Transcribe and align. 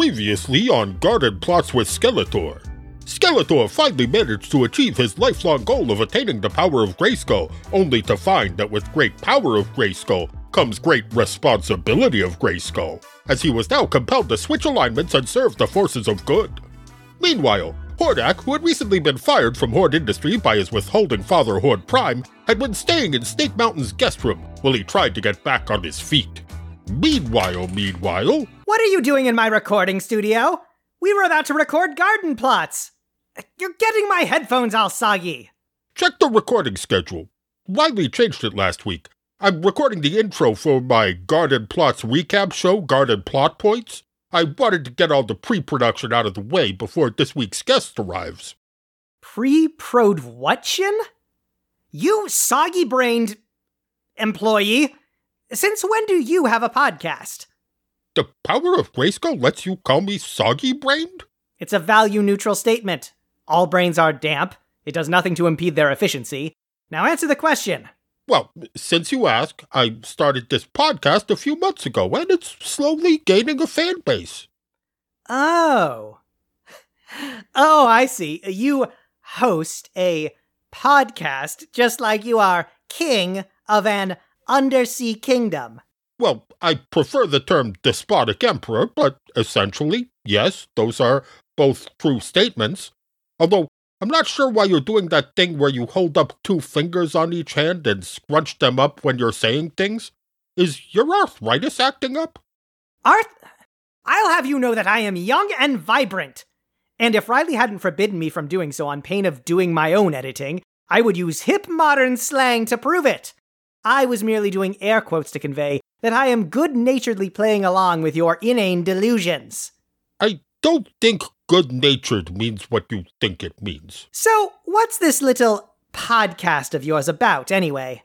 Previously 0.00 0.70
on 0.70 0.96
Garden 0.96 1.38
Plots 1.40 1.74
with 1.74 1.86
Skeletor. 1.86 2.64
Skeletor 3.04 3.68
finally 3.68 4.06
managed 4.06 4.50
to 4.50 4.64
achieve 4.64 4.96
his 4.96 5.18
lifelong 5.18 5.62
goal 5.62 5.90
of 5.90 6.00
attaining 6.00 6.40
the 6.40 6.48
power 6.48 6.82
of 6.82 6.96
Grayskull, 6.96 7.52
only 7.70 8.00
to 8.00 8.16
find 8.16 8.56
that 8.56 8.70
with 8.70 8.90
great 8.94 9.14
power 9.18 9.58
of 9.58 9.70
Grayskull 9.74 10.30
comes 10.52 10.78
great 10.78 11.04
responsibility 11.12 12.22
of 12.22 12.38
Grayskull, 12.38 13.04
as 13.28 13.42
he 13.42 13.50
was 13.50 13.68
now 13.68 13.84
compelled 13.84 14.30
to 14.30 14.38
switch 14.38 14.64
alignments 14.64 15.12
and 15.12 15.28
serve 15.28 15.54
the 15.58 15.66
forces 15.66 16.08
of 16.08 16.24
good. 16.24 16.62
Meanwhile, 17.20 17.74
Hordak, 17.98 18.40
who 18.40 18.54
had 18.54 18.64
recently 18.64 19.00
been 19.00 19.18
fired 19.18 19.54
from 19.54 19.70
Horde 19.70 19.94
Industry 19.94 20.38
by 20.38 20.56
his 20.56 20.72
withholding 20.72 21.22
father 21.22 21.60
Horde 21.60 21.86
Prime, 21.86 22.24
had 22.46 22.58
been 22.58 22.72
staying 22.72 23.12
in 23.12 23.22
Snake 23.22 23.54
Mountain's 23.54 23.92
guest 23.92 24.24
room 24.24 24.38
while 24.62 24.72
he 24.72 24.82
tried 24.82 25.14
to 25.14 25.20
get 25.20 25.44
back 25.44 25.70
on 25.70 25.82
his 25.82 26.00
feet. 26.00 26.40
Meanwhile, 26.90 27.68
meanwhile, 27.68 28.46
What 28.64 28.80
are 28.80 28.84
you 28.86 29.00
doing 29.00 29.26
in 29.26 29.34
my 29.36 29.46
recording 29.46 30.00
studio? 30.00 30.60
We 31.00 31.14
were 31.14 31.22
about 31.22 31.46
to 31.46 31.54
record 31.54 31.96
garden 31.96 32.34
plots. 32.36 32.90
You're 33.58 33.74
getting 33.78 34.08
my 34.08 34.20
headphones 34.22 34.74
all 34.74 34.90
soggy. 34.90 35.50
check 35.94 36.18
the 36.18 36.28
recording 36.28 36.76
schedule. 36.76 37.28
Riley 37.68 38.08
changed 38.08 38.42
it 38.42 38.54
last 38.54 38.84
week. 38.84 39.08
I'm 39.38 39.62
recording 39.62 40.00
the 40.00 40.18
intro 40.18 40.54
for 40.54 40.80
my 40.80 41.12
Garden 41.12 41.68
Plots 41.68 42.02
recap 42.02 42.52
show, 42.52 42.80
Garden 42.80 43.22
Plot 43.22 43.58
Points. 43.58 44.02
I 44.32 44.44
wanted 44.44 44.84
to 44.84 44.90
get 44.90 45.12
all 45.12 45.22
the 45.22 45.34
pre 45.34 45.60
production 45.60 46.12
out 46.12 46.26
of 46.26 46.34
the 46.34 46.40
way 46.40 46.72
before 46.72 47.10
this 47.10 47.34
week's 47.36 47.62
guest 47.62 47.98
arrives. 47.98 48.56
Pre-prodwhattion? 49.20 50.92
You 51.90 52.28
soggy 52.28 52.84
brained 52.84 53.36
employee. 54.16 54.94
Since 55.52 55.82
when 55.82 56.06
do 56.06 56.14
you 56.14 56.44
have 56.44 56.62
a 56.62 56.68
podcast? 56.68 57.46
The 58.14 58.28
power 58.44 58.78
of 58.78 58.92
Grayskull 58.92 59.42
lets 59.42 59.66
you 59.66 59.76
call 59.76 60.00
me 60.00 60.16
soggy 60.16 60.72
brained? 60.72 61.24
It's 61.58 61.72
a 61.72 61.80
value 61.80 62.22
neutral 62.22 62.54
statement. 62.54 63.12
All 63.48 63.66
brains 63.66 63.98
are 63.98 64.12
damp. 64.12 64.54
It 64.84 64.94
does 64.94 65.08
nothing 65.08 65.34
to 65.34 65.48
impede 65.48 65.74
their 65.74 65.90
efficiency. 65.90 66.54
Now 66.88 67.04
answer 67.04 67.26
the 67.26 67.34
question. 67.34 67.88
Well, 68.28 68.52
since 68.76 69.10
you 69.10 69.26
ask, 69.26 69.64
I 69.72 69.96
started 70.04 70.50
this 70.50 70.64
podcast 70.64 71.30
a 71.30 71.36
few 71.36 71.56
months 71.56 71.84
ago 71.84 72.08
and 72.14 72.30
it's 72.30 72.56
slowly 72.60 73.18
gaining 73.18 73.60
a 73.60 73.66
fan 73.66 74.00
base. 74.00 74.46
Oh. 75.28 76.18
Oh, 77.56 77.88
I 77.88 78.06
see. 78.06 78.40
You 78.46 78.86
host 79.22 79.90
a 79.96 80.30
podcast 80.72 81.72
just 81.72 82.00
like 82.00 82.24
you 82.24 82.38
are 82.38 82.68
king 82.88 83.44
of 83.68 83.84
an 83.84 84.16
undersea 84.50 85.14
kingdom. 85.14 85.80
Well, 86.18 86.46
I 86.60 86.74
prefer 86.74 87.26
the 87.26 87.40
term 87.40 87.72
despotic 87.82 88.44
emperor, 88.44 88.86
but 88.94 89.16
essentially, 89.34 90.10
yes, 90.26 90.66
those 90.76 91.00
are 91.00 91.24
both 91.56 91.96
true 91.96 92.20
statements. 92.20 92.90
Although, 93.38 93.68
I'm 94.02 94.08
not 94.08 94.26
sure 94.26 94.50
why 94.50 94.64
you're 94.64 94.80
doing 94.80 95.08
that 95.08 95.34
thing 95.34 95.56
where 95.56 95.70
you 95.70 95.86
hold 95.86 96.18
up 96.18 96.38
two 96.44 96.60
fingers 96.60 97.14
on 97.14 97.32
each 97.32 97.54
hand 97.54 97.86
and 97.86 98.04
scrunch 98.04 98.58
them 98.58 98.78
up 98.78 99.02
when 99.02 99.18
you're 99.18 99.32
saying 99.32 99.70
things. 99.70 100.10
Is 100.56 100.94
your 100.94 101.08
arthritis 101.14 101.80
acting 101.80 102.18
up? 102.18 102.38
Arth, 103.02 103.26
I'll 104.04 104.28
have 104.28 104.44
you 104.44 104.58
know 104.58 104.74
that 104.74 104.86
I 104.86 104.98
am 104.98 105.16
young 105.16 105.50
and 105.58 105.78
vibrant. 105.78 106.44
And 106.98 107.14
if 107.14 107.30
Riley 107.30 107.54
hadn't 107.54 107.78
forbidden 107.78 108.18
me 108.18 108.28
from 108.28 108.46
doing 108.46 108.72
so 108.72 108.88
on 108.88 109.00
pain 109.00 109.24
of 109.24 109.44
doing 109.44 109.72
my 109.72 109.94
own 109.94 110.12
editing, 110.12 110.60
I 110.90 111.00
would 111.00 111.16
use 111.16 111.42
hip 111.42 111.66
modern 111.68 112.18
slang 112.18 112.66
to 112.66 112.76
prove 112.76 113.06
it. 113.06 113.32
I 113.84 114.04
was 114.04 114.22
merely 114.22 114.50
doing 114.50 114.76
air 114.82 115.00
quotes 115.00 115.30
to 115.30 115.38
convey 115.38 115.80
that 116.02 116.12
I 116.12 116.26
am 116.26 116.50
good 116.50 116.76
naturedly 116.76 117.30
playing 117.30 117.64
along 117.64 118.02
with 118.02 118.14
your 118.14 118.38
inane 118.42 118.84
delusions. 118.84 119.72
I 120.20 120.40
don't 120.62 120.88
think 121.00 121.22
good 121.48 121.72
natured 121.72 122.36
means 122.36 122.70
what 122.70 122.86
you 122.90 123.04
think 123.20 123.42
it 123.42 123.62
means. 123.62 124.08
So, 124.12 124.52
what's 124.64 124.98
this 124.98 125.22
little 125.22 125.74
podcast 125.92 126.74
of 126.74 126.84
yours 126.84 127.08
about, 127.08 127.50
anyway? 127.50 128.02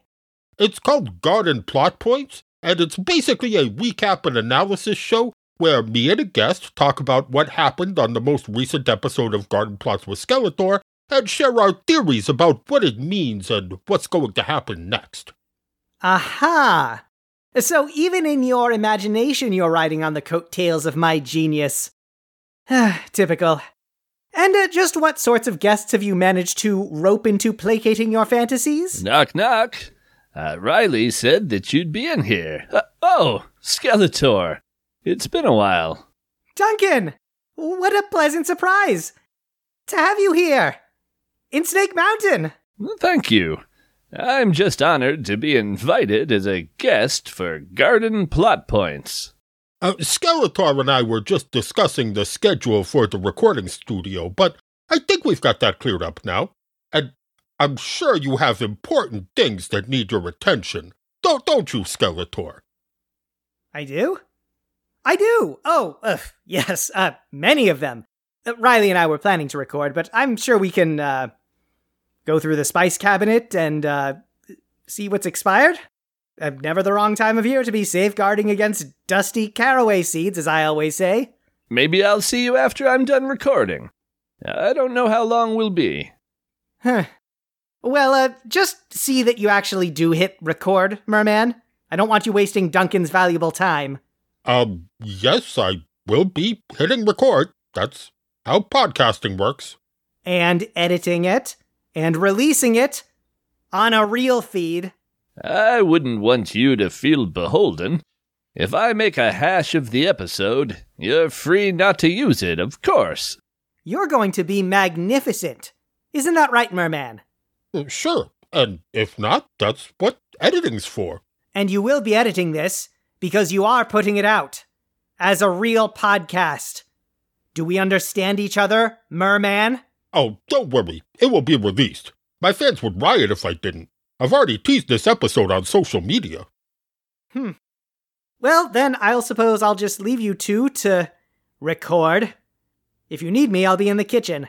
It's 0.57 0.79
called 0.79 1.21
Garden 1.21 1.63
Plot 1.63 1.99
Points, 1.99 2.43
and 2.63 2.79
it's 2.79 2.95
basically 2.95 3.57
a 3.57 3.69
recap 3.69 4.25
and 4.25 4.37
analysis 4.37 4.97
show 4.97 5.33
where 5.57 5.83
me 5.83 6.09
and 6.09 6.19
a 6.21 6.25
guest 6.25 6.75
talk 6.75 6.99
about 6.99 7.29
what 7.29 7.49
happened 7.49 7.99
on 7.99 8.13
the 8.13 8.21
most 8.21 8.47
recent 8.47 8.87
episode 8.87 9.33
of 9.33 9.49
Garden 9.49 9.77
Plots 9.77 10.07
with 10.07 10.25
Skeletor 10.25 10.79
and 11.09 11.29
share 11.29 11.59
our 11.59 11.73
theories 11.85 12.29
about 12.29 12.61
what 12.69 12.83
it 12.83 12.97
means 12.97 13.51
and 13.51 13.77
what's 13.87 14.07
going 14.07 14.33
to 14.33 14.43
happen 14.43 14.89
next. 14.89 15.33
Aha! 16.05 17.03
So, 17.57 17.89
even 17.95 18.27
in 18.27 18.43
your 18.43 18.71
imagination, 18.71 19.53
you're 19.53 19.71
riding 19.71 20.03
on 20.03 20.13
the 20.13 20.21
coattails 20.21 20.85
of 20.85 20.95
my 20.95 21.17
genius. 21.17 21.89
Typical. 23.11 23.59
And 24.31 24.55
uh, 24.55 24.67
just 24.67 24.95
what 24.95 25.17
sorts 25.17 25.47
of 25.47 25.57
guests 25.57 25.93
have 25.93 26.03
you 26.03 26.13
managed 26.13 26.59
to 26.59 26.87
rope 26.91 27.25
into 27.25 27.51
placating 27.51 28.11
your 28.11 28.25
fantasies? 28.25 29.03
Knock, 29.03 29.33
knock. 29.33 29.77
Uh, 30.35 30.57
Riley 30.59 31.09
said 31.09 31.49
that 31.49 31.73
you'd 31.73 31.91
be 31.91 32.05
in 32.05 32.25
here. 32.25 32.67
Uh, 32.71 32.81
oh, 33.01 33.47
Skeletor. 33.59 34.59
It's 35.03 35.25
been 35.25 35.45
a 35.45 35.55
while. 35.55 36.09
Duncan! 36.55 37.15
What 37.55 37.95
a 37.95 38.07
pleasant 38.11 38.45
surprise! 38.45 39.13
To 39.87 39.95
have 39.95 40.19
you 40.19 40.33
here! 40.33 40.75
In 41.51 41.65
Snake 41.65 41.95
Mountain! 41.95 42.51
Thank 42.99 43.31
you. 43.31 43.61
I'm 44.17 44.53
just 44.53 44.81
honored 44.81 45.25
to 45.25 45.35
be 45.35 45.57
invited 45.57 46.31
as 46.31 46.47
a 46.47 46.69
guest 46.77 47.29
for 47.29 47.59
Garden 47.59 48.27
Plot 48.27 48.67
Points. 48.67 49.33
Uh, 49.81 49.93
Skeletor 49.93 50.79
and 50.79 50.89
I 50.89 51.01
were 51.01 51.19
just 51.19 51.51
discussing 51.51 52.13
the 52.13 52.23
schedule 52.23 52.83
for 52.85 53.07
the 53.07 53.17
recording 53.17 53.67
studio, 53.67 54.29
but 54.29 54.55
I 54.89 54.99
think 54.99 55.25
we've 55.25 55.41
got 55.41 55.59
that 55.59 55.79
cleared 55.79 56.01
up 56.01 56.21
now. 56.23 56.51
And 56.93 57.11
I'm 57.59 57.75
sure 57.75 58.15
you 58.15 58.37
have 58.37 58.61
important 58.61 59.27
things 59.35 59.67
that 59.69 59.89
need 59.89 60.11
your 60.11 60.27
attention. 60.29 60.93
Don't, 61.21 61.45
don't 61.45 61.73
you, 61.73 61.81
Skeletor? 61.81 62.59
I 63.73 63.83
do? 63.83 64.19
I 65.03 65.17
do! 65.17 65.59
Oh, 65.65 65.97
uh, 66.01 66.17
yes, 66.45 66.89
uh, 66.95 67.11
many 67.31 67.67
of 67.67 67.81
them. 67.81 68.05
Uh, 68.45 68.55
Riley 68.57 68.91
and 68.91 68.97
I 68.97 69.07
were 69.07 69.17
planning 69.17 69.49
to 69.49 69.57
record, 69.57 69.93
but 69.93 70.09
I'm 70.13 70.37
sure 70.37 70.57
we 70.57 70.71
can, 70.71 70.99
uh, 71.01 71.29
go 72.25 72.39
through 72.39 72.55
the 72.55 72.65
spice 72.65 72.97
cabinet 72.97 73.55
and, 73.55 73.85
uh, 73.85 74.13
see 74.87 75.09
what's 75.09 75.25
expired. 75.25 75.77
Uh, 76.39 76.51
never 76.61 76.83
the 76.83 76.93
wrong 76.93 77.15
time 77.15 77.37
of 77.37 77.45
year 77.45 77.63
to 77.63 77.71
be 77.71 77.83
safeguarding 77.83 78.49
against 78.49 78.87
dusty 79.07 79.47
caraway 79.47 80.01
seeds, 80.01 80.37
as 80.37 80.47
I 80.47 80.65
always 80.65 80.95
say. 80.95 81.33
Maybe 81.69 82.03
I'll 82.03 82.21
see 82.21 82.43
you 82.43 82.57
after 82.57 82.87
I'm 82.87 83.05
done 83.05 83.25
recording. 83.25 83.89
I 84.45 84.73
don't 84.73 84.93
know 84.93 85.07
how 85.07 85.23
long 85.23 85.55
we'll 85.55 85.69
be. 85.69 86.11
Huh. 86.81 87.05
Well, 87.81 88.13
uh, 88.13 88.29
just 88.47 88.93
see 88.93 89.23
that 89.23 89.39
you 89.39 89.47
actually 89.47 89.89
do 89.89 90.11
hit 90.11 90.37
record, 90.41 90.99
Merman. 91.05 91.55
I 91.89 91.95
don't 91.95 92.09
want 92.09 92.25
you 92.25 92.31
wasting 92.33 92.69
Duncan's 92.69 93.09
valuable 93.09 93.51
time. 93.51 93.99
Um, 94.43 94.89
yes, 94.99 95.57
I 95.57 95.83
will 96.05 96.25
be 96.25 96.63
hitting 96.77 97.05
record. 97.05 97.49
That's 97.73 98.11
how 98.45 98.59
podcasting 98.59 99.37
works. 99.37 99.77
And 100.25 100.67
editing 100.75 101.25
it, 101.25 101.55
and 101.95 102.17
releasing 102.17 102.75
it 102.75 103.03
on 103.71 103.93
a 103.93 104.05
real 104.05 104.41
feed. 104.41 104.93
I 105.43 105.81
wouldn't 105.81 106.21
want 106.21 106.53
you 106.53 106.75
to 106.75 106.89
feel 106.89 107.25
beholden. 107.25 108.01
If 108.53 108.73
I 108.73 108.93
make 108.93 109.17
a 109.17 109.31
hash 109.33 109.75
of 109.75 109.91
the 109.91 110.07
episode, 110.07 110.83
you're 110.97 111.29
free 111.29 111.71
not 111.71 111.99
to 111.99 112.09
use 112.09 112.41
it, 112.41 112.59
of 112.59 112.81
course. 112.81 113.37
You're 113.83 114.07
going 114.07 114.31
to 114.33 114.43
be 114.43 114.63
magnificent. 114.63 115.73
Isn't 116.13 116.35
that 116.35 116.51
right, 116.51 116.73
Merman? 116.73 117.21
Uh, 117.73 117.83
Sure, 117.87 118.31
and 118.53 118.79
if 118.93 119.19
not, 119.19 119.49
that's 119.59 119.91
what 119.97 120.19
editing's 120.39 120.85
for. 120.85 121.21
And 121.53 121.69
you 121.69 121.81
will 121.81 122.01
be 122.01 122.15
editing 122.15 122.51
this 122.51 122.89
because 123.19 123.51
you 123.51 123.65
are 123.65 123.83
putting 123.85 124.17
it 124.17 124.25
out 124.25 124.65
as 125.19 125.41
a 125.41 125.49
real 125.49 125.89
podcast. 125.89 126.83
Do 127.53 127.65
we 127.65 127.77
understand 127.77 128.39
each 128.39 128.57
other, 128.57 128.99
Merman? 129.09 129.81
Oh, 130.15 130.37
don't 130.47 130.69
worry, 130.69 131.03
it 131.19 131.25
will 131.25 131.41
be 131.41 131.57
released. 131.57 132.13
My 132.39 132.53
fans 132.53 132.81
would 132.81 133.01
riot 133.01 133.31
if 133.31 133.45
I 133.45 133.53
didn't. 133.53 133.89
I've 134.17 134.31
already 134.31 134.57
teased 134.57 134.87
this 134.87 135.07
episode 135.07 135.51
on 135.51 135.65
social 135.65 135.99
media. 135.99 136.47
Hmm. 137.33 137.51
Well, 138.39 138.69
then 138.69 138.95
I'll 139.01 139.21
suppose 139.21 139.61
I'll 139.61 139.75
just 139.75 139.99
leave 139.99 140.21
you 140.21 140.33
two 140.33 140.69
to 140.69 141.11
record. 141.59 142.33
If 143.09 143.21
you 143.21 143.29
need 143.29 143.51
me, 143.51 143.65
I'll 143.65 143.75
be 143.75 143.89
in 143.89 143.97
the 143.97 144.05
kitchen. 144.05 144.47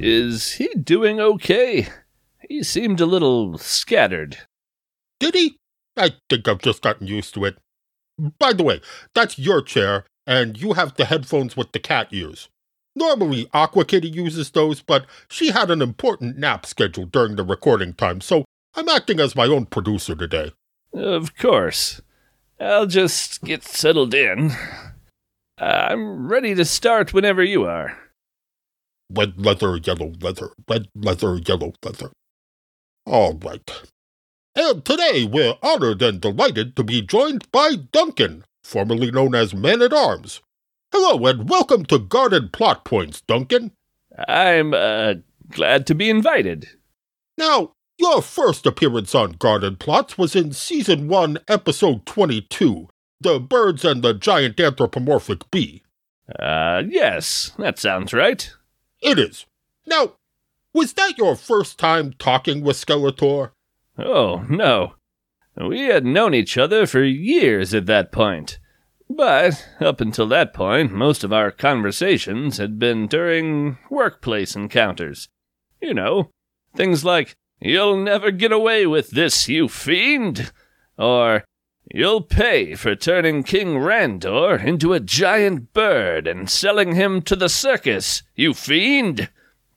Is 0.00 0.54
he 0.54 0.68
doing 0.74 1.20
okay? 1.20 1.86
He 2.48 2.64
seemed 2.64 3.00
a 3.00 3.06
little 3.06 3.58
scattered. 3.58 4.38
Did 5.20 5.34
he? 5.34 5.58
I 5.96 6.14
think 6.28 6.48
I've 6.48 6.62
just 6.62 6.82
gotten 6.82 7.06
used 7.06 7.34
to 7.34 7.44
it. 7.44 7.58
By 8.38 8.52
the 8.52 8.64
way, 8.64 8.80
that's 9.14 9.38
your 9.38 9.62
chair, 9.62 10.04
and 10.26 10.60
you 10.60 10.72
have 10.72 10.94
the 10.94 11.04
headphones 11.04 11.56
with 11.56 11.70
the 11.70 11.78
cat 11.78 12.08
ears. 12.10 12.48
Normally, 12.98 13.48
Aqua 13.54 13.84
Kitty 13.84 14.08
uses 14.08 14.50
those, 14.50 14.82
but 14.82 15.06
she 15.28 15.52
had 15.52 15.70
an 15.70 15.80
important 15.80 16.36
nap 16.36 16.66
scheduled 16.66 17.12
during 17.12 17.36
the 17.36 17.44
recording 17.44 17.94
time, 17.94 18.20
so 18.20 18.44
I'm 18.74 18.88
acting 18.88 19.20
as 19.20 19.36
my 19.36 19.46
own 19.46 19.66
producer 19.66 20.16
today. 20.16 20.50
Of 20.92 21.36
course. 21.36 22.00
I'll 22.58 22.86
just 22.86 23.44
get 23.44 23.62
settled 23.62 24.14
in. 24.14 24.50
Uh, 25.60 25.86
I'm 25.90 26.26
ready 26.26 26.56
to 26.56 26.64
start 26.64 27.14
whenever 27.14 27.42
you 27.42 27.66
are. 27.66 27.96
Red 29.10 29.38
leather, 29.38 29.76
yellow 29.76 30.12
leather, 30.20 30.50
red 30.68 30.88
leather, 30.96 31.36
yellow 31.36 31.74
leather. 31.84 32.10
All 33.06 33.34
right. 33.34 33.70
And 34.56 34.84
today 34.84 35.24
we're 35.24 35.54
honored 35.62 36.02
and 36.02 36.20
delighted 36.20 36.74
to 36.74 36.82
be 36.82 37.02
joined 37.02 37.50
by 37.52 37.76
Duncan, 37.92 38.44
formerly 38.64 39.12
known 39.12 39.36
as 39.36 39.54
Man 39.54 39.82
at 39.82 39.92
Arms. 39.92 40.40
Hello 40.90 41.26
and 41.26 41.50
welcome 41.50 41.84
to 41.86 41.98
Garden 41.98 42.48
Plot 42.50 42.82
Points, 42.82 43.20
Duncan. 43.20 43.72
I'm, 44.26 44.72
uh, 44.72 45.14
glad 45.50 45.86
to 45.88 45.94
be 45.94 46.08
invited. 46.08 46.70
Now, 47.36 47.72
your 47.98 48.22
first 48.22 48.64
appearance 48.64 49.14
on 49.14 49.32
Garden 49.32 49.76
Plots 49.76 50.16
was 50.16 50.34
in 50.34 50.52
Season 50.52 51.06
1, 51.06 51.40
Episode 51.46 52.06
22 52.06 52.88
The 53.20 53.38
Birds 53.38 53.84
and 53.84 54.02
the 54.02 54.14
Giant 54.14 54.58
Anthropomorphic 54.58 55.50
Bee. 55.50 55.82
Uh, 56.38 56.84
yes, 56.88 57.52
that 57.58 57.78
sounds 57.78 58.14
right. 58.14 58.50
It 59.02 59.18
is. 59.18 59.44
Now, 59.86 60.14
was 60.72 60.94
that 60.94 61.18
your 61.18 61.36
first 61.36 61.78
time 61.78 62.14
talking 62.14 62.62
with 62.62 62.76
Skeletor? 62.76 63.50
Oh, 63.98 64.46
no. 64.48 64.94
We 65.54 65.82
had 65.82 66.06
known 66.06 66.32
each 66.32 66.56
other 66.56 66.86
for 66.86 67.02
years 67.02 67.74
at 67.74 67.86
that 67.86 68.10
point. 68.10 68.58
But, 69.10 69.68
up 69.80 70.00
until 70.00 70.26
that 70.28 70.52
point, 70.52 70.92
most 70.92 71.24
of 71.24 71.32
our 71.32 71.50
conversations 71.50 72.58
had 72.58 72.78
been 72.78 73.06
during 73.06 73.78
workplace 73.90 74.54
encounters. 74.54 75.28
You 75.80 75.94
know, 75.94 76.30
things 76.74 77.04
like, 77.04 77.34
You'll 77.60 77.96
never 77.96 78.30
get 78.30 78.52
away 78.52 78.86
with 78.86 79.10
this, 79.10 79.48
you 79.48 79.68
fiend! 79.68 80.52
Or, 80.96 81.44
You'll 81.90 82.20
pay 82.20 82.74
for 82.74 82.94
turning 82.94 83.42
King 83.42 83.76
Randor 83.76 84.62
into 84.62 84.92
a 84.92 85.00
giant 85.00 85.72
bird 85.72 86.26
and 86.26 86.50
selling 86.50 86.94
him 86.94 87.22
to 87.22 87.34
the 87.34 87.48
circus, 87.48 88.22
you 88.36 88.52
fiend! 88.52 89.30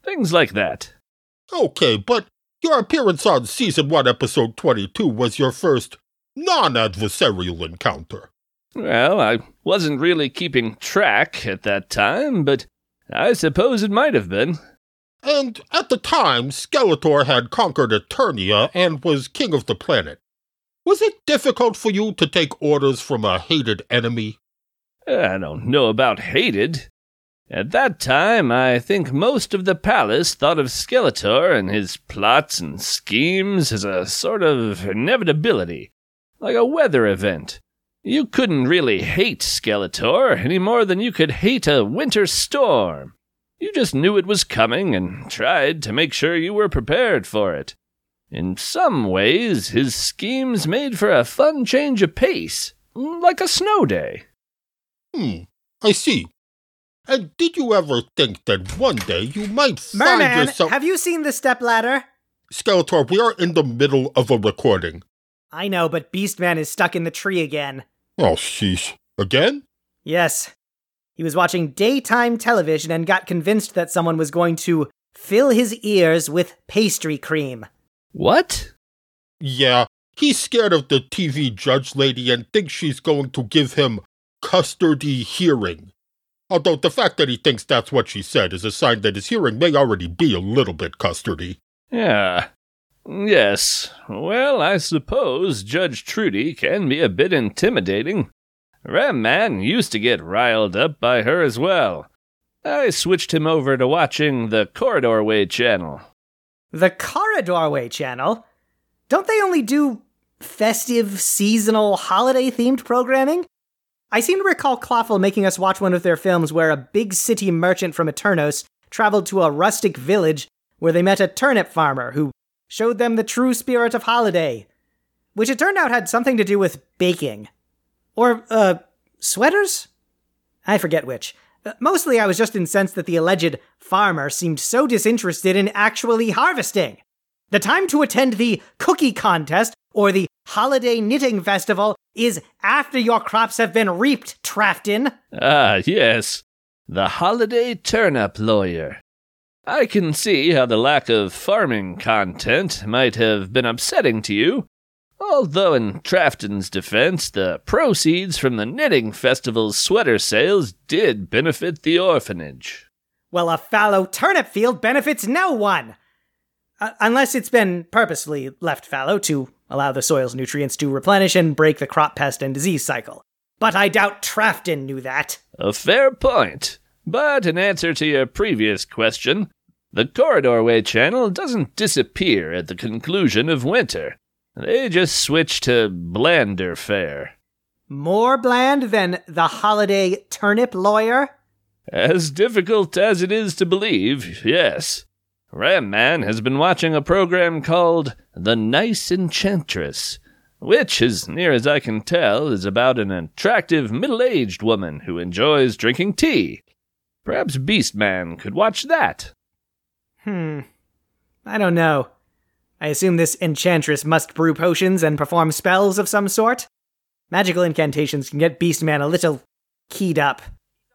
Things 0.03 0.33
like 0.33 0.51
that. 0.51 0.93
Okay, 1.53 1.95
but 1.95 2.27
your 2.61 2.79
appearance 2.79 3.25
on 3.25 3.45
Season 3.45 3.87
1, 3.87 4.07
Episode 4.07 4.57
22 4.57 5.07
was 5.07 5.39
your 5.39 5.53
first 5.53 5.97
non 6.35 6.73
adversarial 6.73 7.65
encounter. 7.65 8.30
Well, 8.73 9.19
I 9.19 9.39
wasn't 9.63 9.99
really 9.99 10.29
keeping 10.29 10.75
track 10.75 11.45
at 11.45 11.63
that 11.63 11.89
time, 11.89 12.43
but 12.43 12.65
I 13.11 13.33
suppose 13.33 13.83
it 13.83 13.91
might 13.91 14.13
have 14.13 14.29
been. 14.29 14.59
And 15.23 15.59
at 15.71 15.89
the 15.89 15.97
time, 15.97 16.49
Skeletor 16.49 17.25
had 17.25 17.51
conquered 17.51 17.91
Eternia 17.91 18.69
and 18.73 19.03
was 19.03 19.27
king 19.27 19.53
of 19.53 19.65
the 19.65 19.75
planet. 19.75 20.19
Was 20.85 21.01
it 21.01 21.25
difficult 21.27 21.77
for 21.77 21.91
you 21.91 22.13
to 22.13 22.25
take 22.25 22.59
orders 22.61 23.01
from 23.01 23.23
a 23.23 23.37
hated 23.37 23.83
enemy? 23.89 24.37
I 25.07 25.37
don't 25.37 25.67
know 25.67 25.87
about 25.87 26.19
hated. 26.19 26.87
At 27.51 27.71
that 27.71 27.99
time, 27.99 28.51
I 28.51 28.79
think 28.79 29.11
most 29.11 29.53
of 29.53 29.65
the 29.65 29.75
palace 29.75 30.33
thought 30.33 30.57
of 30.57 30.67
Skeletor 30.67 31.53
and 31.53 31.69
his 31.69 31.97
plots 31.97 32.61
and 32.61 32.81
schemes 32.81 33.73
as 33.73 33.83
a 33.83 34.05
sort 34.05 34.41
of 34.41 34.87
inevitability, 34.87 35.91
like 36.39 36.55
a 36.55 36.65
weather 36.65 37.05
event. 37.05 37.59
You 38.03 38.25
couldn't 38.25 38.67
really 38.67 39.03
hate 39.03 39.41
Skeletor 39.41 40.35
any 40.43 40.57
more 40.57 40.85
than 40.85 40.99
you 40.99 41.11
could 41.11 41.31
hate 41.31 41.67
a 41.67 41.85
winter 41.85 42.25
storm. 42.25 43.13
You 43.59 43.71
just 43.73 43.93
knew 43.93 44.17
it 44.17 44.25
was 44.25 44.43
coming 44.43 44.95
and 44.95 45.29
tried 45.29 45.83
to 45.83 45.93
make 45.93 46.11
sure 46.11 46.35
you 46.35 46.51
were 46.51 46.67
prepared 46.67 47.27
for 47.27 47.53
it. 47.53 47.75
In 48.31 48.57
some 48.57 49.05
ways, 49.05 49.69
his 49.69 49.93
schemes 49.93 50.67
made 50.67 50.97
for 50.97 51.11
a 51.11 51.23
fun 51.23 51.63
change 51.63 52.01
of 52.01 52.15
pace, 52.15 52.73
like 52.95 53.39
a 53.39 53.47
snow 53.47 53.85
day. 53.85 54.23
Hmm, 55.15 55.43
I 55.83 55.91
see. 55.91 56.25
And 57.07 57.35
did 57.37 57.55
you 57.55 57.73
ever 57.75 58.01
think 58.17 58.45
that 58.45 58.79
one 58.79 58.95
day 58.95 59.21
you 59.21 59.45
might 59.47 59.79
find 59.79 60.21
Merman, 60.21 60.47
yourself. 60.47 60.71
have 60.71 60.83
you 60.83 60.97
seen 60.97 61.21
the 61.21 61.31
step 61.31 61.61
ladder? 61.61 62.05
Skeletor, 62.51 63.07
we 63.09 63.19
are 63.19 63.33
in 63.33 63.53
the 63.53 63.63
middle 63.63 64.11
of 64.15 64.31
a 64.31 64.37
recording. 64.39 65.03
I 65.51 65.67
know, 65.67 65.87
but 65.87 66.11
Beastman 66.11 66.57
is 66.57 66.69
stuck 66.69 66.95
in 66.95 67.03
the 67.03 67.11
tree 67.11 67.41
again. 67.41 67.83
Oh, 68.17 68.35
sheesh. 68.35 68.95
Again? 69.17 69.63
Yes. 70.03 70.51
He 71.15 71.23
was 71.23 71.35
watching 71.35 71.71
daytime 71.71 72.37
television 72.37 72.91
and 72.91 73.05
got 73.05 73.27
convinced 73.27 73.75
that 73.75 73.91
someone 73.91 74.17
was 74.17 74.31
going 74.31 74.55
to 74.57 74.89
fill 75.15 75.49
his 75.49 75.75
ears 75.79 76.29
with 76.29 76.55
pastry 76.67 77.17
cream. 77.17 77.65
What? 78.11 78.73
Yeah, 79.39 79.85
he's 80.15 80.39
scared 80.39 80.73
of 80.73 80.87
the 80.87 80.99
TV 80.99 81.53
judge 81.53 81.95
lady 81.95 82.31
and 82.31 82.51
thinks 82.51 82.73
she's 82.73 82.99
going 82.99 83.31
to 83.31 83.43
give 83.43 83.73
him 83.73 83.99
custardy 84.43 85.23
hearing. 85.23 85.91
Although 86.49 86.75
the 86.75 86.91
fact 86.91 87.17
that 87.17 87.29
he 87.29 87.37
thinks 87.37 87.63
that's 87.63 87.91
what 87.91 88.09
she 88.09 88.21
said 88.21 88.51
is 88.53 88.65
a 88.65 88.71
sign 88.71 89.01
that 89.01 89.15
his 89.15 89.27
hearing 89.27 89.57
may 89.57 89.73
already 89.75 90.07
be 90.07 90.33
a 90.35 90.39
little 90.39 90.73
bit 90.73 90.97
custardy. 90.97 91.57
Yeah. 91.89 92.47
Yes. 93.07 93.91
Well, 94.07 94.61
I 94.61 94.77
suppose 94.77 95.63
Judge 95.63 96.05
Trudy 96.05 96.53
can 96.53 96.87
be 96.87 97.01
a 97.01 97.09
bit 97.09 97.33
intimidating. 97.33 98.29
Ram 98.83 99.21
Man 99.21 99.61
used 99.61 99.91
to 99.91 99.99
get 99.99 100.23
riled 100.23 100.75
up 100.75 100.99
by 100.99 101.23
her 101.23 101.41
as 101.41 101.59
well. 101.59 102.07
I 102.63 102.89
switched 102.91 103.33
him 103.33 103.47
over 103.47 103.75
to 103.77 103.87
watching 103.87 104.49
the 104.49 104.67
Corridorway 104.73 105.47
channel. 105.47 106.01
The 106.71 106.89
Corridorway 106.89 107.89
channel? 107.89 108.45
Don't 109.09 109.27
they 109.27 109.41
only 109.41 109.61
do 109.61 110.01
festive, 110.39 111.19
seasonal, 111.19 111.97
holiday 111.97 112.49
themed 112.49 112.85
programming? 112.85 113.45
I 114.11 114.19
seem 114.19 114.39
to 114.39 114.43
recall 114.43 114.77
Clawful 114.77 115.19
making 115.19 115.45
us 115.45 115.59
watch 115.59 115.81
one 115.81 115.93
of 115.93 116.03
their 116.03 116.17
films 116.17 116.53
where 116.53 116.69
a 116.69 116.77
big 116.77 117.13
city 117.13 117.49
merchant 117.49 117.95
from 117.95 118.07
Eternos 118.07 118.65
traveled 118.89 119.25
to 119.27 119.41
a 119.41 119.51
rustic 119.51 119.97
village 119.97 120.47
where 120.79 120.91
they 120.91 121.01
met 121.01 121.19
a 121.19 121.27
turnip 121.27 121.69
farmer 121.69 122.11
who 122.11 122.31
showed 122.71 122.97
them 122.99 123.17
the 123.17 123.23
true 123.23 123.53
spirit 123.53 123.93
of 123.93 124.03
holiday, 124.03 124.65
which 125.33 125.49
it 125.49 125.59
turned 125.59 125.77
out 125.77 125.91
had 125.91 126.07
something 126.07 126.37
to 126.37 126.43
do 126.45 126.57
with 126.57 126.81
baking. 126.97 127.49
Or, 128.15 128.45
uh, 128.49 128.75
sweaters? 129.19 129.89
I 130.65 130.77
forget 130.77 131.05
which. 131.05 131.35
Uh, 131.65 131.73
Mostly 131.81 132.17
I 132.17 132.25
was 132.25 132.37
just 132.37 132.55
incensed 132.55 132.95
that 132.95 133.07
the 133.07 133.17
alleged 133.17 133.57
farmer 133.77 134.29
seemed 134.29 134.61
so 134.61 134.87
disinterested 134.87 135.57
in 135.57 135.67
actually 135.73 136.29
harvesting. 136.29 136.95
The 137.49 137.59
time 137.59 137.87
to 137.87 138.03
attend 138.03 138.33
the 138.33 138.61
cookie 138.77 139.11
contest 139.11 139.73
or 139.93 140.13
the 140.13 140.27
holiday 140.47 141.01
knitting 141.01 141.43
festival 141.43 141.97
is 142.15 142.41
after 142.63 142.97
your 142.97 143.19
crops 143.19 143.57
have 143.57 143.73
been 143.73 143.89
reaped, 143.89 144.41
Trafton. 144.43 145.11
Ah, 145.41 145.81
yes. 145.85 146.41
The 146.87 147.09
holiday 147.09 147.75
turnip 147.75 148.39
lawyer. 148.39 149.00
I 149.65 149.85
can 149.85 150.13
see 150.13 150.51
how 150.51 150.65
the 150.65 150.77
lack 150.77 151.07
of 151.07 151.33
farming 151.33 151.97
content 151.97 152.85
might 152.87 153.15
have 153.15 153.53
been 153.53 153.65
upsetting 153.65 154.21
to 154.23 154.33
you. 154.33 154.67
Although, 155.19 155.75
in 155.75 156.01
Trafton's 156.01 156.69
defense, 156.69 157.29
the 157.29 157.61
proceeds 157.65 158.39
from 158.39 158.57
the 158.57 158.65
knitting 158.65 159.11
festival's 159.11 159.77
sweater 159.77 160.17
sales 160.17 160.73
did 160.87 161.29
benefit 161.29 161.83
the 161.83 161.99
orphanage. 161.99 162.87
Well, 163.31 163.49
a 163.49 163.57
fallow 163.57 164.05
turnip 164.05 164.47
field 164.47 164.81
benefits 164.81 165.27
no 165.27 165.51
one. 165.51 165.95
Uh, 166.79 166.91
unless 166.99 167.35
it's 167.35 167.49
been 167.49 167.85
purposely 167.91 168.49
left 168.59 168.85
fallow 168.85 169.19
to 169.19 169.47
allow 169.69 169.91
the 169.91 170.01
soil's 170.01 170.33
nutrients 170.33 170.75
to 170.77 170.89
replenish 170.89 171.35
and 171.35 171.55
break 171.55 171.77
the 171.77 171.85
crop 171.85 172.15
pest 172.15 172.41
and 172.41 172.55
disease 172.55 172.83
cycle. 172.83 173.21
But 173.59 173.75
I 173.75 173.89
doubt 173.89 174.23
Trafton 174.23 174.87
knew 174.87 175.01
that. 175.01 175.37
A 175.59 175.71
fair 175.71 176.11
point. 176.11 176.79
But 177.05 177.45
in 177.45 177.57
answer 177.57 177.93
to 177.93 178.05
your 178.05 178.25
previous 178.25 178.85
question, 178.85 179.49
the 179.93 180.05
Corridorway 180.05 180.83
channel 180.83 181.29
doesn't 181.29 181.75
disappear 181.75 182.53
at 182.53 182.67
the 182.67 182.75
conclusion 182.75 183.49
of 183.49 183.65
winter. 183.65 184.17
They 184.55 184.89
just 184.89 185.15
switch 185.15 185.61
to 185.61 185.89
blander 185.89 186.75
fare. 186.75 187.33
More 187.89 188.37
bland 188.37 188.83
than 188.83 189.19
the 189.27 189.47
holiday 189.47 190.23
turnip 190.29 190.73
lawyer? 190.73 191.29
As 191.91 192.31
difficult 192.31 192.95
as 192.95 193.21
it 193.21 193.31
is 193.31 193.55
to 193.55 193.65
believe, 193.65 194.45
yes. 194.45 195.05
Ram 195.51 195.89
Man 195.89 196.21
has 196.21 196.39
been 196.39 196.57
watching 196.57 196.95
a 196.95 197.01
program 197.01 197.61
called 197.61 198.15
The 198.33 198.55
Nice 198.55 199.11
Enchantress, 199.11 200.19
which, 200.59 201.01
as 201.01 201.27
near 201.27 201.51
as 201.51 201.67
I 201.67 201.81
can 201.81 202.01
tell, 202.01 202.47
is 202.47 202.63
about 202.63 202.97
an 202.97 203.11
attractive 203.11 203.91
middle 203.91 204.21
aged 204.21 204.63
woman 204.63 205.01
who 205.01 205.17
enjoys 205.17 205.75
drinking 205.75 206.13
tea. 206.13 206.61
Perhaps 207.23 207.57
Beastman 207.57 208.39
could 208.39 208.55
watch 208.55 208.83
that. 208.83 209.33
Hmm. 210.23 210.61
I 211.45 211.57
don't 211.57 211.75
know. 211.75 212.09
I 212.79 212.87
assume 212.87 213.17
this 213.17 213.37
enchantress 213.41 214.03
must 214.03 214.33
brew 214.33 214.53
potions 214.53 215.03
and 215.03 215.17
perform 215.17 215.51
spells 215.51 215.99
of 215.99 216.09
some 216.09 216.27
sort? 216.27 216.67
Magical 217.29 217.63
incantations 217.63 218.29
can 218.29 218.39
get 218.39 218.59
Beastman 218.59 219.01
a 219.01 219.07
little 219.07 219.41
keyed 219.89 220.17
up. 220.17 220.41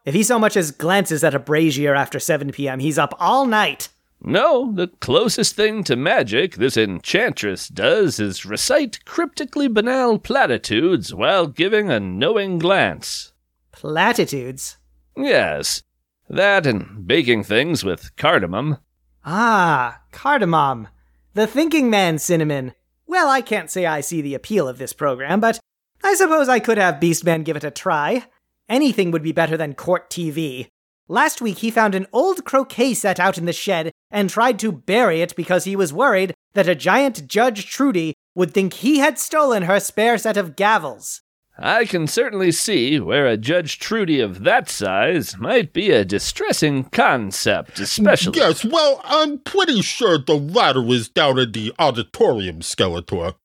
If 0.05 0.13
he 0.13 0.23
so 0.23 0.37
much 0.37 0.55
as 0.57 0.71
glances 0.71 1.23
at 1.23 1.33
a 1.33 1.39
brazier 1.39 1.95
after 1.95 2.19
7 2.19 2.51
p.m., 2.51 2.79
he's 2.79 2.97
up 2.97 3.13
all 3.19 3.45
night. 3.45 3.89
No, 4.21 4.71
the 4.73 4.87
closest 4.99 5.55
thing 5.55 5.83
to 5.85 5.95
magic 5.95 6.55
this 6.55 6.75
enchantress 6.75 7.67
does 7.67 8.19
is 8.19 8.45
recite 8.45 9.05
cryptically 9.05 9.67
banal 9.67 10.17
platitudes 10.17 11.13
while 11.13 11.47
giving 11.47 11.89
a 11.89 11.99
knowing 11.99 12.57
glance. 12.57 13.33
Platitudes? 13.71 14.77
Yes, 15.15 15.83
that 16.29 16.65
and 16.65 17.07
baking 17.07 17.43
things 17.43 17.83
with 17.83 18.15
cardamom. 18.15 18.77
Ah, 19.25 20.01
cardamom. 20.11 20.87
The 21.33 21.47
thinking 21.47 21.89
man 21.89 22.17
cinnamon. 22.17 22.73
Well, 23.05 23.29
I 23.29 23.41
can't 23.41 23.69
say 23.69 23.85
I 23.85 24.01
see 24.01 24.21
the 24.21 24.35
appeal 24.35 24.67
of 24.67 24.77
this 24.77 24.93
program, 24.93 25.39
but 25.39 25.59
I 26.03 26.15
suppose 26.15 26.49
I 26.49 26.59
could 26.59 26.77
have 26.77 26.95
Beastman 26.95 27.43
give 27.43 27.57
it 27.57 27.63
a 27.63 27.71
try. 27.71 28.25
Anything 28.69 29.11
would 29.11 29.23
be 29.23 29.31
better 29.31 29.55
than 29.57 29.73
court 29.73 30.09
TV. 30.09 30.67
Last 31.07 31.41
week 31.41 31.59
he 31.59 31.71
found 31.71 31.95
an 31.95 32.07
old 32.11 32.43
croquet 32.43 32.93
set 32.93 33.19
out 33.19 33.37
in 33.37 33.45
the 33.45 33.53
shed 33.53 33.91
and 34.11 34.29
tried 34.29 34.59
to 34.59 34.71
bury 34.71 35.21
it 35.21 35.35
because 35.35 35.63
he 35.63 35.75
was 35.75 35.93
worried 35.93 36.33
that 36.53 36.67
a 36.67 36.75
giant 36.75 37.27
Judge 37.27 37.65
Trudy 37.65 38.13
would 38.35 38.53
think 38.53 38.73
he 38.73 38.99
had 38.99 39.17
stolen 39.17 39.63
her 39.63 39.79
spare 39.79 40.17
set 40.17 40.35
of 40.35 40.55
gavels. 40.55 41.21
I 41.59 41.85
can 41.85 42.05
certainly 42.05 42.51
see 42.51 42.99
where 42.99 43.25
a 43.25 43.35
Judge 43.35 43.79
Trudy 43.79 44.19
of 44.19 44.43
that 44.43 44.69
size 44.69 45.37
might 45.37 45.73
be 45.73 45.89
a 45.89 46.05
distressing 46.05 46.83
concept, 46.85 47.79
especially. 47.79 48.37
Yes, 48.37 48.63
well, 48.63 49.01
I'm 49.03 49.39
pretty 49.39 49.81
sure 49.81 50.19
the 50.19 50.37
ladder 50.37 50.85
is 50.87 51.09
down 51.09 51.39
in 51.39 51.51
the 51.53 51.73
auditorium, 51.79 52.59
Skeletor. 52.59 53.35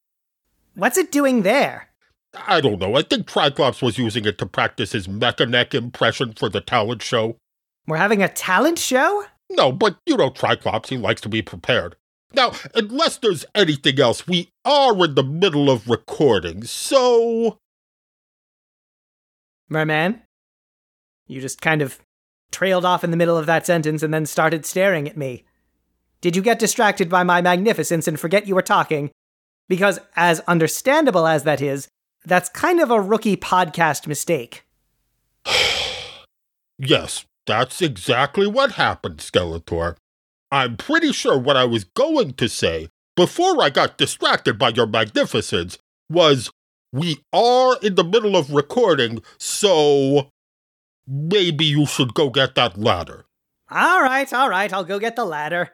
What's 0.75 0.99
it 0.99 1.11
doing 1.11 1.42
there? 1.42 1.88
I 2.47 2.61
don't 2.61 2.78
know. 2.78 2.97
I 2.97 3.02
think 3.02 3.26
Triclops 3.26 3.81
was 3.81 3.99
using 3.99 4.26
it 4.26 4.38
to 4.38 4.47
practice 4.47 4.92
his 4.92 5.07
Mekaneck 5.07 5.75
impression 5.75 6.33
for 6.35 6.49
the 6.49 6.61
talent 6.61 7.02
show. 7.02 7.37
We're 7.87 7.97
having 7.97 8.23
a 8.23 8.28
talent 8.28 8.78
show? 8.78 9.25
No, 9.50 9.73
but 9.73 9.97
you 10.07 10.16
know 10.16 10.31
Triclops, 10.31 10.88
he 10.88 10.99
likes 10.99 11.21
to 11.23 11.28
be 11.28 11.42
prepared. 11.42 11.97
Now, 12.35 12.52
unless 12.75 13.19
there's 13.19 13.45
anything 13.54 14.00
else, 14.00 14.26
we 14.26 14.50
are 14.64 15.04
in 15.04 15.14
the 15.14 15.23
middle 15.23 15.71
of 15.71 15.88
recording, 15.88 16.64
so. 16.64 17.59
Merman? 19.73 20.23
You 21.26 21.41
just 21.41 21.61
kind 21.61 21.83
of 21.83 21.99
trailed 22.52 22.85
off 22.85 23.02
in 23.02 23.11
the 23.11 23.17
middle 23.17 23.37
of 23.37 23.47
that 23.47 23.67
sentence 23.67 24.02
and 24.02 24.12
then 24.12 24.26
started 24.26 24.67
staring 24.67 25.09
at 25.09 25.17
me. 25.17 25.45
Did 26.21 26.37
you 26.37 26.43
get 26.43 26.59
distracted 26.59 27.09
by 27.09 27.25
my 27.25 27.41
magnificence 27.41 28.07
and 28.07 28.21
forget 28.21 28.47
you 28.47 28.55
were 28.55 28.62
talking? 28.62 29.11
Because, 29.69 29.99
as 30.14 30.41
understandable 30.41 31.26
as 31.26 31.45
that 31.45 31.61
is, 31.61 31.88
that's 32.25 32.49
kind 32.49 32.81
of 32.81 32.91
a 32.91 33.00
rookie 33.00 33.37
podcast 33.37 34.07
mistake. 34.07 34.64
yes, 36.79 37.25
that's 37.47 37.83
exactly 37.83 38.47
what 38.47 38.73
happened, 38.73 39.19
Skeletor. 39.19 39.97
I'm 40.52 40.76
pretty 40.76 41.12
sure 41.12 41.38
what 41.38 41.57
I 41.57 41.64
was 41.64 41.85
going 41.85 42.35
to 42.35 42.49
say 42.49 42.88
before 43.17 43.62
I 43.62 43.71
got 43.71 43.99
distracted 43.99 44.59
by 44.59 44.69
your 44.69 44.87
magnificence 44.87 45.79
was 46.11 46.50
we 46.92 47.20
are 47.32 47.78
in 47.82 47.94
the 47.94 48.04
middle 48.04 48.37
of 48.37 48.52
recording, 48.52 49.22
so 49.38 50.28
maybe 51.06 51.64
you 51.64 51.87
should 51.87 52.14
go 52.14 52.30
get 52.30 52.54
that 52.54 52.78
ladder. 52.78 53.25
All 53.70 54.02
right, 54.02 54.30
all 54.32 54.50
right, 54.50 54.72
I'll 54.72 54.84
go 54.84 54.99
get 54.99 55.16
the 55.16 55.25
ladder. 55.25 55.70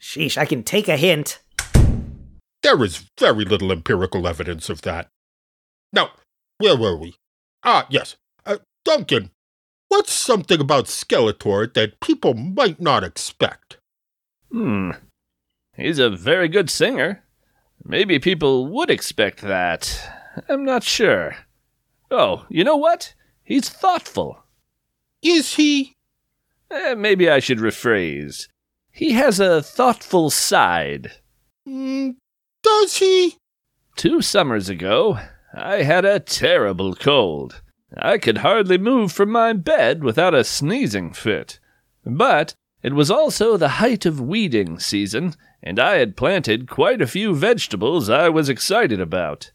Sheesh, 0.00 0.38
I 0.38 0.46
can 0.46 0.62
take 0.62 0.88
a 0.88 0.96
hint. 0.96 1.40
There 2.62 2.82
is 2.82 3.04
very 3.18 3.44
little 3.44 3.70
empirical 3.70 4.26
evidence 4.26 4.70
of 4.70 4.82
that. 4.82 5.08
Now, 5.92 6.12
where 6.58 6.76
were 6.76 6.96
we? 6.96 7.14
Ah, 7.62 7.86
yes. 7.90 8.16
Uh, 8.46 8.58
Duncan, 8.84 9.30
what's 9.88 10.12
something 10.12 10.60
about 10.60 10.86
Skeletor 10.86 11.72
that 11.74 12.00
people 12.00 12.32
might 12.32 12.80
not 12.80 13.04
expect? 13.04 13.76
Hmm. 14.50 14.92
He's 15.76 15.98
a 15.98 16.08
very 16.08 16.48
good 16.48 16.70
singer. 16.70 17.22
Maybe 17.84 18.18
people 18.18 18.66
would 18.68 18.90
expect 18.90 19.42
that. 19.42 20.00
I'm 20.48 20.64
not 20.64 20.82
sure. 20.82 21.36
Oh, 22.10 22.46
you 22.48 22.64
know 22.64 22.76
what? 22.76 23.14
He's 23.42 23.68
thoughtful. 23.68 24.44
Is 25.22 25.54
he? 25.54 25.94
Eh, 26.70 26.94
maybe 26.94 27.28
I 27.28 27.38
should 27.40 27.58
rephrase. 27.58 28.48
He 28.90 29.12
has 29.12 29.40
a 29.40 29.62
thoughtful 29.62 30.30
side. 30.30 31.12
Mm, 31.66 32.16
does 32.62 32.96
he? 32.96 33.36
Two 33.96 34.22
summers 34.22 34.68
ago, 34.68 35.18
I 35.54 35.82
had 35.82 36.04
a 36.04 36.20
terrible 36.20 36.94
cold. 36.94 37.62
I 37.96 38.18
could 38.18 38.38
hardly 38.38 38.78
move 38.78 39.12
from 39.12 39.30
my 39.30 39.52
bed 39.52 40.02
without 40.02 40.34
a 40.34 40.44
sneezing 40.44 41.12
fit. 41.12 41.58
But 42.04 42.54
it 42.82 42.92
was 42.92 43.10
also 43.10 43.56
the 43.56 43.80
height 43.80 44.04
of 44.04 44.20
weeding 44.20 44.78
season, 44.78 45.34
and 45.62 45.78
I 45.78 45.96
had 45.96 46.16
planted 46.16 46.68
quite 46.68 47.00
a 47.00 47.06
few 47.06 47.34
vegetables 47.34 48.10
I 48.10 48.28
was 48.28 48.48
excited 48.48 49.00
about. 49.00 49.50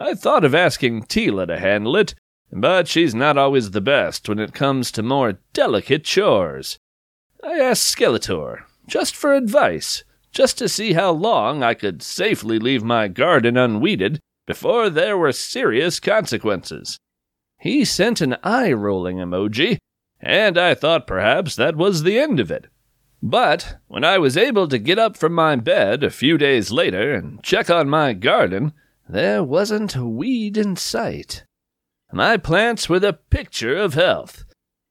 I 0.00 0.14
thought 0.14 0.44
of 0.44 0.54
asking 0.54 1.04
Teela 1.04 1.48
to 1.48 1.58
handle 1.58 1.96
it, 1.96 2.14
but 2.52 2.86
she's 2.86 3.14
not 3.14 3.36
always 3.36 3.72
the 3.72 3.80
best 3.80 4.28
when 4.28 4.38
it 4.38 4.54
comes 4.54 4.92
to 4.92 5.02
more 5.02 5.40
delicate 5.52 6.04
chores. 6.04 6.78
I 7.42 7.58
asked 7.58 7.96
Skeletor, 7.96 8.62
just 8.86 9.16
for 9.16 9.34
advice, 9.34 10.04
just 10.30 10.56
to 10.58 10.68
see 10.68 10.92
how 10.92 11.10
long 11.10 11.64
I 11.64 11.74
could 11.74 12.02
safely 12.02 12.60
leave 12.60 12.84
my 12.84 13.08
garden 13.08 13.56
unweeded 13.56 14.20
before 14.46 14.88
there 14.88 15.18
were 15.18 15.32
serious 15.32 15.98
consequences. 15.98 16.96
He 17.58 17.84
sent 17.84 18.20
an 18.20 18.36
eye 18.44 18.72
rolling 18.72 19.16
emoji, 19.16 19.78
and 20.20 20.56
I 20.56 20.74
thought 20.74 21.08
perhaps 21.08 21.56
that 21.56 21.76
was 21.76 22.04
the 22.04 22.18
end 22.18 22.38
of 22.38 22.52
it. 22.52 22.66
But 23.20 23.78
when 23.88 24.04
I 24.04 24.18
was 24.18 24.36
able 24.36 24.68
to 24.68 24.78
get 24.78 24.98
up 24.98 25.16
from 25.16 25.32
my 25.32 25.56
bed 25.56 26.04
a 26.04 26.10
few 26.10 26.38
days 26.38 26.70
later 26.70 27.14
and 27.14 27.42
check 27.42 27.68
on 27.68 27.88
my 27.88 28.12
garden, 28.12 28.72
there 29.08 29.42
wasn't 29.42 29.96
a 29.96 30.04
weed 30.04 30.56
in 30.56 30.76
sight. 30.76 31.44
My 32.12 32.36
plants 32.36 32.88
were 32.88 33.00
the 33.00 33.12
picture 33.12 33.76
of 33.76 33.94
health. 33.94 34.44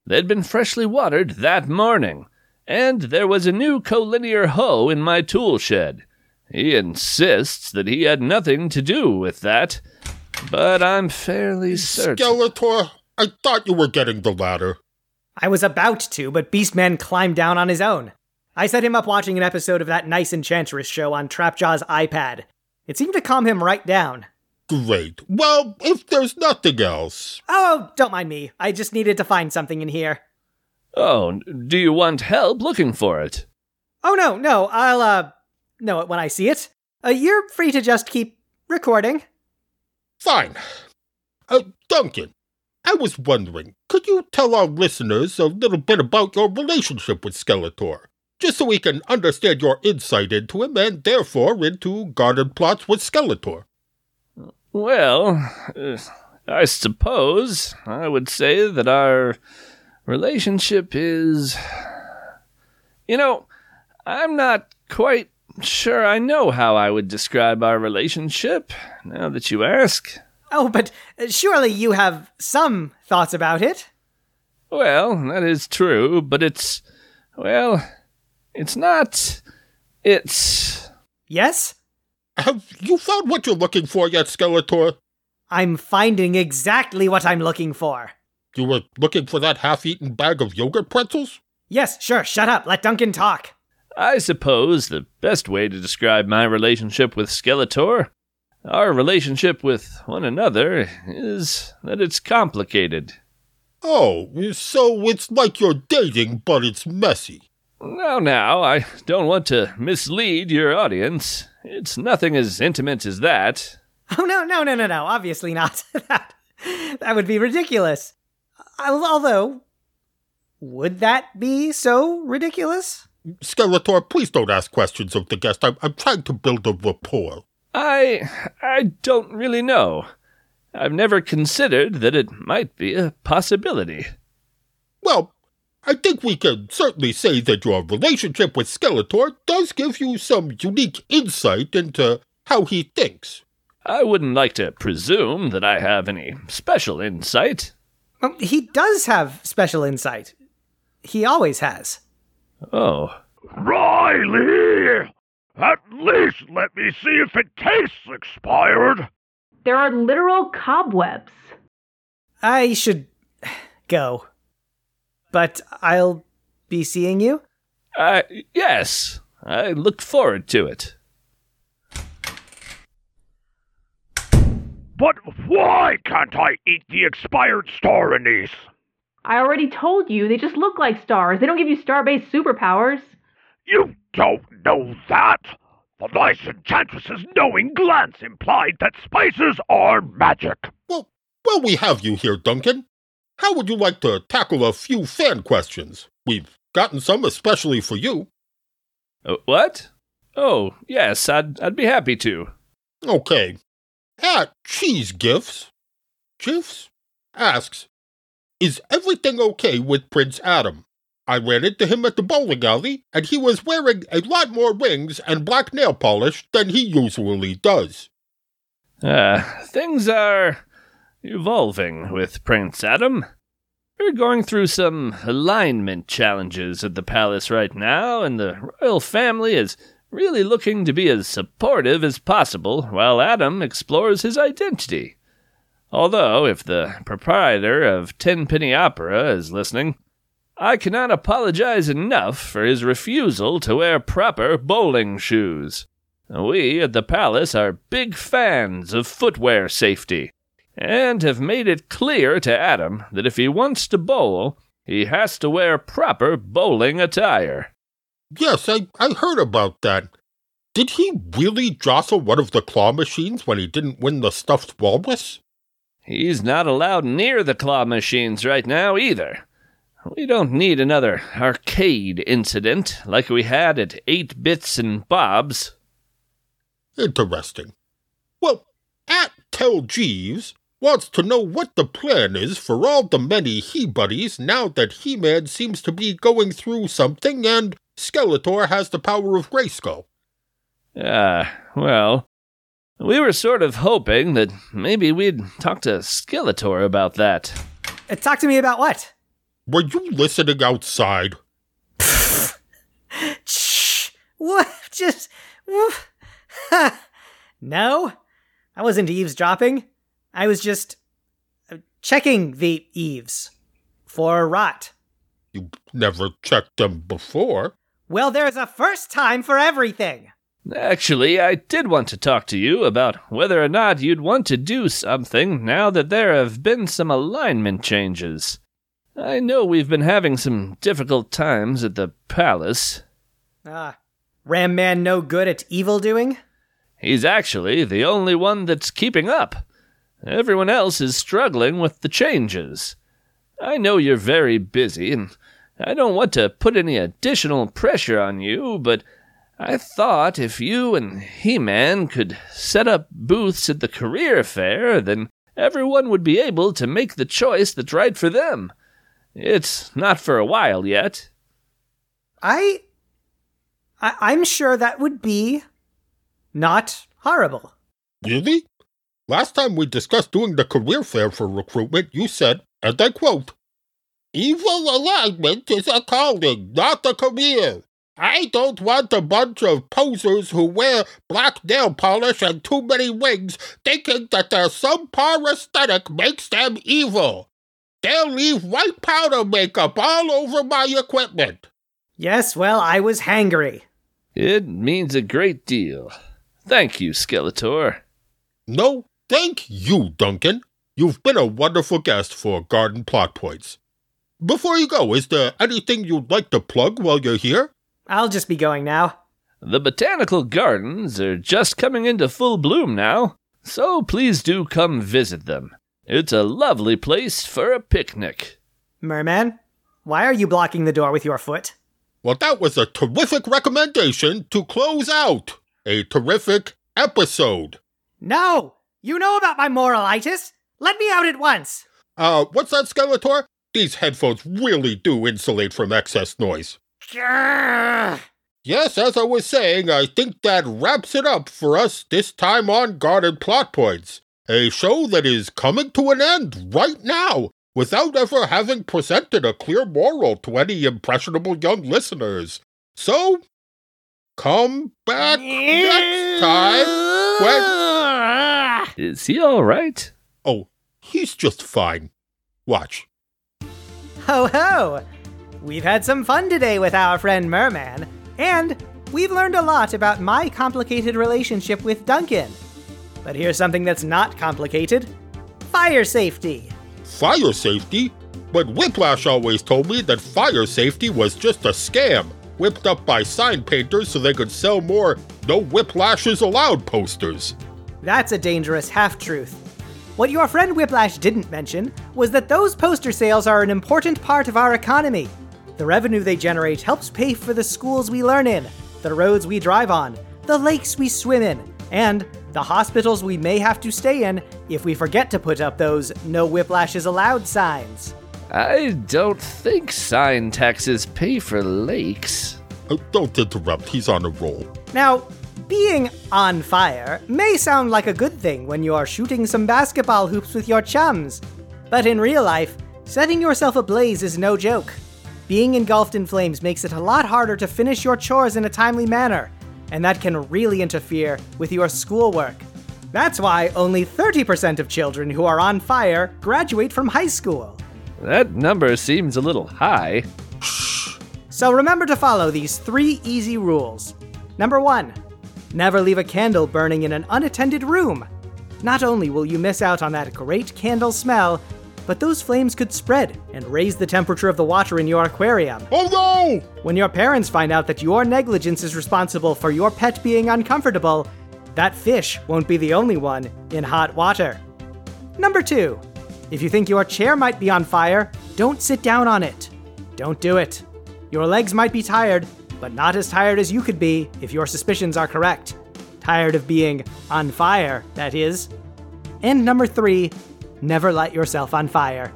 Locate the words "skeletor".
12.26-12.92, 47.36-48.00, 53.00-53.64, 84.26-84.98, 97.30-98.10, 123.42-124.10, 138.68-139.38, 287.98-288.68, 296.00-296.84, 397.12-398.02, 432.88-433.46